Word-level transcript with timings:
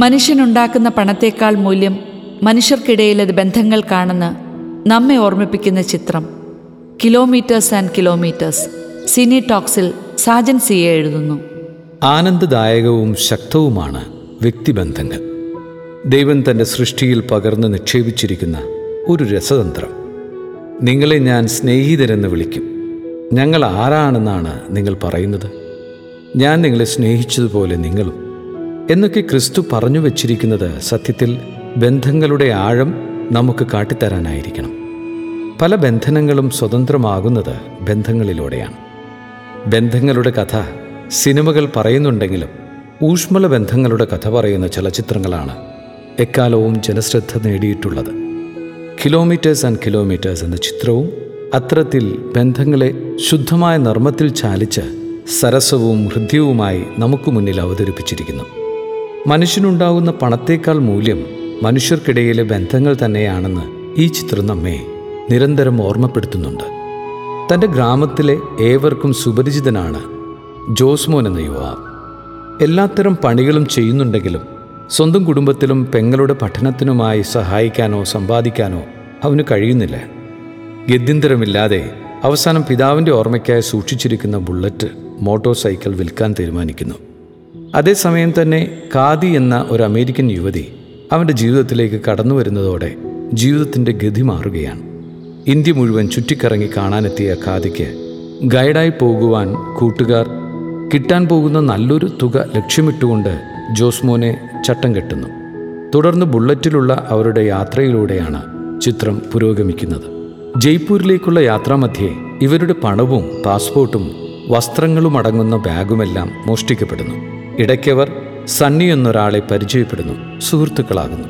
മനുഷ്യനുണ്ടാക്കുന്ന 0.00 0.88
പണത്തേക്കാൾ 0.88 1.54
മൂല്യം 1.54 1.96
മനുഷ്യർക്കിടയിലെ 2.42 3.24
കാണുന്ന 3.90 4.36
നമ്മെ 4.86 5.16
ഓർമ്മിപ്പിക്കുന്ന 5.16 5.82
ചിത്രം. 5.82 6.28
കിലോമീറ്റേഴ്സ് 7.04 7.74
ആൻഡ് 7.74 7.90
കിലോമീറ്റേഴ്സ് 7.98 8.68
സിനി 9.06 9.42
ടോക്സിൽ 9.50 9.92
സാജൻ 10.18 10.58
സിയെ 10.58 10.90
എഴുതുന്നു. 10.90 11.40
ആനന്ദദായകവും 12.02 13.14
ശക്തവുമാണ് 13.14 14.04
വ്യക്തിബന്ധങ്ങൾ. 14.42 15.18
ദൈവം 16.06 16.50
തന്റെ 16.50 16.64
സൃഷ്ടിയിൽ 16.64 17.20
പകർന്ന് 17.20 17.74
നിക്ഷേപിച്ചിരിക്കുന്ന 17.74 18.58
ഒരു 19.08 19.24
രസതന്ത്രം. 19.24 19.90
നിങ്ങളെ 20.82 21.18
ഞാൻ 21.18 21.46
സ്നേഹിതരെന്ന് 21.46 22.28
വിളിക്കും. 22.28 22.62
ഞങ്ങൾ 23.32 23.64
ആരാണെന്നാണ് 23.64 24.60
നിങ്ങൾ 24.70 24.96
പറയുന്നത്? 25.04 25.50
ഞാൻ 26.36 26.62
നിങ്ങളെ 26.62 26.84
സ്നേഹിച്ചതുപോലെ 26.84 27.76
നിങ്ങളും 27.76 28.29
എന്നൊക്കെ 28.90 29.20
ക്രിസ്തു 29.20 29.62
പറഞ്ഞു 29.72 29.98
വച്ചിരിക്കുന്നത് 29.98 30.80
സത്യത്തിൽ 30.80 31.38
ബന്ധങ്ങളുടെ 31.76 32.44
ആഴം 32.44 32.94
നമുക്ക് 33.32 33.66
കാട്ടിത്തരാനായിരിക്കണം. 33.74 34.72
പല 35.62 35.74
ബന്ധനങ്ങളും 35.74 36.50
സ്വതന്ത്രമാകുന്നത് 36.50 37.54
ബന്ധങ്ങളിലൂടെയാണ്. 37.80 38.72
ബന്ധങ്ങളുടെ 39.70 40.30
കഥ 40.30 40.62
സിനിമകൾ 41.10 41.68
പറയുന്നുണ്ടെങ്കിലും 41.76 42.48
ഊഷ്മള 43.02 43.46
ബന്ധങ്ങളുടെ 43.46 44.04
കഥ 44.04 44.28
പറയുന്ന 44.28 44.66
ചലച്ചിത്രങ്ങളാണ് 44.66 45.56
എക്കാലവും 46.18 46.82
ജനശ്രദ്ധ 46.82 47.46
നേടിയിട്ടുള്ളത്. 47.46 48.10
കിലോമീറ്റേഴ്സ് 49.04 49.66
ആൻഡ് 49.66 49.78
കിലോമീറ്റേഴ്സ് 49.86 50.44
എന്ന 50.44 50.56
ചിത്രവും 50.56 51.12
അത്തരത്തിൽ 51.54 52.18
ബന്ധങ്ങളെ 52.36 53.16
ശുദ്ധമായ 53.16 53.76
നർമ്മത്തിൽ 53.76 54.28
ചാലിച്ച് 54.28 54.80
സരസവും 55.40 56.08
ഹൃദ്യവുമായി 56.08 56.84
നമുക്ക് 56.98 57.30
മുന്നിൽ 57.30 57.60
അവതരിപ്പിച്ചിരിക്കുന്നു. 57.60 58.59
മനുഷ്യനുണ്ടാകുന്ന 59.26 60.10
പണത്തേക്കാൾ 60.10 60.78
മൂല്യം 60.78 61.24
മനുഷ്യർക്കിടയിലെ 61.62 62.42
ബന്ധങ്ങൾ 62.42 62.96
തന്നെയാണെന്ന് 63.04 63.94
ഈ 64.00 64.06
ചിത്രം 64.06 64.46
നമ്മെ 64.46 64.86
നിരന്തരം 65.30 65.82
ഓർമ്മപ്പെടുത്തുന്നുണ്ട്. 65.82 66.64
തന്റെ 67.54 67.66
ഗ്രാമത്തിലെ 67.66 68.36
ഏവർക്കും 68.60 69.12
സുപരിചിതനാണ് 69.12 70.02
ജോസ്മോൻ 70.76 71.26
എന്ന 71.26 71.38
യുവാവ്. 71.38 71.90
എല്ലാത്തരം 72.64 73.16
പണികളും 73.16 73.66
ചെയ്യുന്നുണ്ടെങ്കിലും 73.66 74.40
സ്വന്തം 74.90 75.24
കുടുംബത്തിലും 75.24 75.86
പെങ്ങളുടെ 75.94 76.32
പഠനത്തിനുമായി 76.32 77.22
സഹായിക്കാനോ 77.22 78.04
സമ്പാദിക്കാനോ 78.04 78.82
അവന് 79.24 79.42
കഴിയുന്നില്ല. 79.50 80.02
ഗത്യന്തരമില്ലാതെ 80.88 81.90
അവസാനം 82.24 82.64
പിതാവിന്റെ 82.70 83.12
ഓർമ്മയ്ക്കായി 83.12 83.60
സൂക്ഷിച്ചിരിക്കുന്ന 83.60 84.38
ബുള്ളറ്റ് 84.38 84.88
മോട്ടോർ 85.20 85.54
സൈക്കിൾ 85.54 85.96
വിൽക്കാൻ 85.96 86.34
തീരുമാനിക്കുന്നു. 86.40 86.94
അതേസമയം 87.74 88.32
തന്നെ 88.42 88.82
കാതി 88.94 89.26
എന്ന 89.26 89.66
ഒരു 89.70 89.82
അമേരിക്കൻ 89.82 90.30
യുവതി 90.30 90.74
അവന്റെ 91.12 91.32
ജീവിതത്തിലേക്ക് 91.32 92.00
കടന്നു 92.10 92.34
വരുന്നതോടെ 92.34 92.94
ജീവിതത്തിന്റെ 93.32 93.92
ഗതി 93.92 94.22
മാറുകയാണ്. 94.22 94.80
ഇന്ത്യ 95.46 95.72
മുഴുവൻ 95.72 96.08
ചുറ്റിക്കറങ്ങി 96.08 96.70
കാണാനെത്തിയ 96.76 97.36
ഖാദിക്ക് 97.46 98.18
ഗൈഡായി 98.42 98.92
പോകുവാൻ 99.00 99.54
കൂട്ടുകാർ 99.78 100.26
കിട്ടാൻ 100.94 101.28
പോകുന്ന 101.28 101.60
നല്ലൊരു 101.60 102.10
തുക 102.22 102.50
ലക്ഷ്യമിട്ടുകൊണ്ട് 102.56 103.40
ജോസ്മോനെ 103.72 104.38
ചട്ടം 104.66 104.96
കെട്ടുന്നു. 104.96 105.28
തുടർന്ന് 105.94 106.26
ബുള്ളറ്റിലുള്ള 106.26 107.06
അവരുടെ 107.08 107.40
യാത്രയിലൂടെയാണ് 107.40 108.42
ചിത്രം 108.80 109.22
പുരോഗമിക്കുന്നത്. 109.32 110.30
ജയ്പൂരിലേക്കുള്ള 110.60 111.40
യാത്രാമധ്യേ 111.40 112.14
ഇവരുടെ 112.42 112.74
പണവും 112.84 113.42
പാസ്പോർട്ടും 113.46 114.10
വസ്ത്രങ്ങളും 114.48 115.18
അടങ്ങുന്ന 115.18 115.56
ബാഗുമെല്ലാം 115.56 116.30
മോഷ്ടിക്കപ്പെടുന്നു. 116.46 117.39
ഇടയ്ക്കവർ 117.58 118.12
സണ്ണി 118.46 118.84
എന്നൊരാളെ 118.84 119.42
പരിചയപ്പെടുന്നു 119.50 120.40
സുഹൃത്തുക്കളാകുന്നു. 120.40 121.28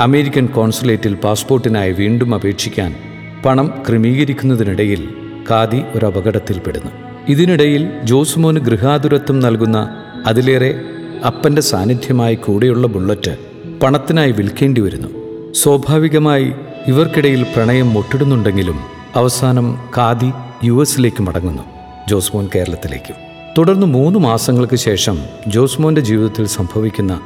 അമേരിക്കൻ 0.00 0.46
കോൺസുലേറ്റിൽ 0.46 1.14
പാസ്പോർട്ടിനായി 1.14 1.92
വീണ്ടും 1.92 2.34
അപേക്ഷിക്കാൻ 2.34 2.94
പണം 3.44 3.72
ക്രമീകരിക്കുന്നതിനിടയിൽ 3.88 5.08
കാതി 5.50 5.82
ഒരു 5.94 6.06
അപകടത്തിൽപ്പെടുന്നു 6.06 6.90
ഇതിനിടയിൽ 7.28 8.00
ജോസുമോന് 8.04 8.56
ഗൃഹാതുരത്വം 8.56 9.40
നൽകുന്ന 9.40 9.96
അതിലേറെ 10.26 10.80
അപ്പന്റെ 11.26 11.62
സാന്നിധ്യമായി 11.62 12.34
കൂടെയുള്ള 12.34 12.86
ബുള്ളറ്റ് 12.86 13.36
പണത്തിനായി 13.82 14.32
വിൽക്കേണ്ടി 14.32 14.80
വരുന്നു. 14.80 15.08
സ്വാഭാവികമായി 15.52 16.52
ഇവർക്കിടയിൽ 16.88 17.42
പ്രണയം 17.42 17.90
മുട്ടിടുന്നുണ്ടെങ്കിലും 17.90 18.80
അവസാനം 19.14 19.78
കാതി 19.98 20.32
യു 20.64 20.80
എസിലേക്ക് 20.80 21.22
മടങ്ങുന്നു 21.22 21.62
ജോസ്മോൻ 22.08 22.48
കേരളത്തിലേക്കും. 22.54 23.29
തുടർന്ന് 23.60 23.86
മൂന്ന് 23.86 24.18
മാസങ്ങൾക്ക് 24.18 24.76
ശേഷം 24.76 25.18
ജോസ്മോന്റെ 25.46 26.00
ജീവിതത്തിൽ 26.00 26.46
സംഭവിക്കുന്ന 26.46 27.20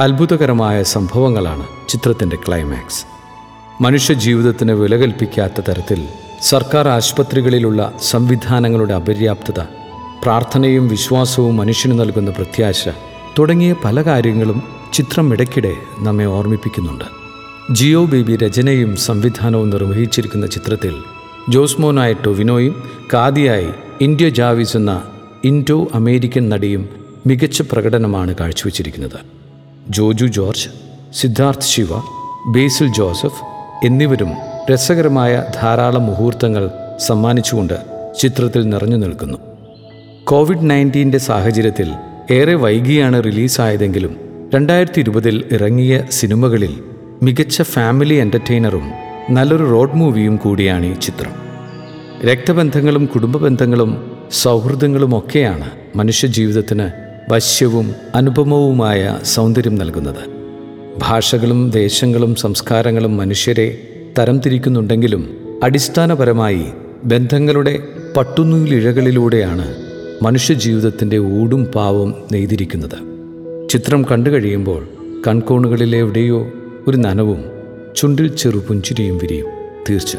അത്ഭുതകരമായ 0.00 0.82
സംഭവങ്ങളാണ് 0.82 1.66
ചിത്രത്തിന്റെ 1.88 2.36
ക്ലൈമാക്സ്. 2.36 3.06
മനുഷ്യ 3.82 4.14
ജീവിതത്തിന് 4.14 4.72
വില 4.72 4.96
കൽപ്പിക്കാത്ത 4.96 5.60
തരത്തിൽ 5.60 6.08
സർക്കാർ 6.42 6.88
ആശുപത്രികളിലുള്ള 6.88 7.92
സംവിധാനങ്ങളുടെ 8.02 8.94
അപര്യാപ്തത 8.94 9.60
പ്രാർത്ഥനയും 10.22 10.88
വിശ്വാസവും 10.88 11.56
മനുഷ്യന് 11.56 12.00
നൽകുന്ന 12.00 12.30
പ്രത്യാശ 12.30 12.88
തുടങ്ങിയ 13.38 13.74
പല 13.84 14.02
കാര്യങ്ങളും 14.02 14.62
ചിത്രം 14.92 15.32
ഇടയ്ക്കിടെ 15.32 15.72
നമ്മെ 15.98 16.24
ഓർമ്മിപ്പിക്കുന്നുണ്ട്. 16.24 17.04
ജിയോ 17.72 18.04
ബേബി 18.04 18.36
രചനയും 18.36 18.96
സംവിധാനവും 18.96 19.70
നിർവഹിച്ചിരിക്കുന്ന 19.70 20.46
ചിത്രത്തിൽ 20.46 20.94
ജോസ്മോനായ 21.48 22.12
ടൊവിനോയും 22.12 22.82
കാദിയായി 23.14 23.68
ഇന്ത്യ 24.00 24.28
ജാവിസ് 24.28 24.76
എന്ന 24.76 25.02
ഇൻഡോ 25.46 25.88
അമേരിക്കൻ 25.94 26.48
നടിയും 26.48 26.88
മികച്ച 27.26 27.62
പ്രകടനമാണ് 27.62 28.34
കാഴ്ചവെച്ചിരിക്കുന്നത്. 28.34 29.18
ജോജു 29.90 30.26
ജോർജ് 30.26 30.68
സിദ്ധാർത്ഥ് 31.12 31.64
ശിവ 31.64 31.88
ബേസിൽ 32.46 32.92
ജോസഫ് 32.96 33.44
എന്നിവരും 33.86 34.30
രസകരമായ 34.72 35.44
ധാരാളം 35.62 36.06
മുഹൂർത്തങ്ങൾ 36.06 36.70
സമ്മാനിച്ചുകൊണ്ട് 37.06 37.74
ചിത്രത്തിൽ 38.20 38.68
നിറഞ്ഞു 38.68 38.96
നിൽക്കുന്നു. 38.96 39.38
കോവിഡ് 40.24 40.70
നയന്റീന്റെ 40.70 41.18
സാഹചര്യത്തിൽ 41.18 41.92
ഏറെ 42.30 42.54
വൈകിയാണ് 42.54 43.24
റിലീസായതെങ്കിലും 43.24 44.16
രണ്ടായിരത്തി 44.54 45.00
ഇരുപതിൽ 45.00 45.44
ഇറങ്ങിയ 45.52 46.02
സിനിമകളിൽ 46.10 46.80
മികച്ച 47.22 47.62
ഫാമിലി 47.62 48.14
എന്റർടൈനറും 48.14 48.90
നല്ലൊരു 49.30 49.64
റോഡ് 49.64 49.94
മൂവിയും 49.94 50.36
കൂടിയാണ് 50.36 50.86
ഈ 50.86 50.92
ചിത്രം. 50.92 51.32
രക്തബന്ധങ്ങളും 52.26 53.06
കുടുംബ 53.06 53.36
ബന്ധങ്ങളും 53.36 54.15
സൗഹൃദങ്ങളും 54.32 55.18
ഒക്കെയാണ് 55.18 55.70
മനുഷ്യജീവിതത്തിന് 55.96 56.88
വശ്യവും 57.30 57.94
അനുപമവുമായ 58.14 59.18
സൗന്ദര്യം 59.24 59.74
നൽകുന്നത്. 59.74 60.30
ഭാഷകളും 60.98 61.70
ദേശങ്ങളും 61.70 62.34
സംസ്കാരങ്ങളും 62.34 63.16
മനുഷ്യരെ 63.16 63.78
തരംതിരിക്കുന്നുണ്ടെങ്കിലും 64.18 65.36
അടിസ്ഥാനപരമായി 65.62 66.64
ബന്ധങ്ങളുടെ 67.04 67.78
പട്ടുനൂലിഴകളിലൂടെയാണ് 68.16 69.76
മനുഷ്യജീവിതത്തിന്റെ 70.22 71.18
ഊടും 71.18 71.64
പാവും 71.64 72.14
നെയ്തിരിക്കുന്നത്. 72.32 72.98
ചിത്രം 73.68 74.02
കണ്ടു 74.02 74.30
കഴിയുമ്പോൾ 74.30 74.88
കൺകോണുകളിലെവിടെയോ 75.26 76.48
ഒരു 76.88 76.96
നനവും 76.96 77.44
ചുണ്ടിൽ 77.96 78.36
ചെറുപുഞ്ചിരിയും 78.36 79.18
വിരിയും. 79.18 79.46
തീർച്ച 79.90 80.16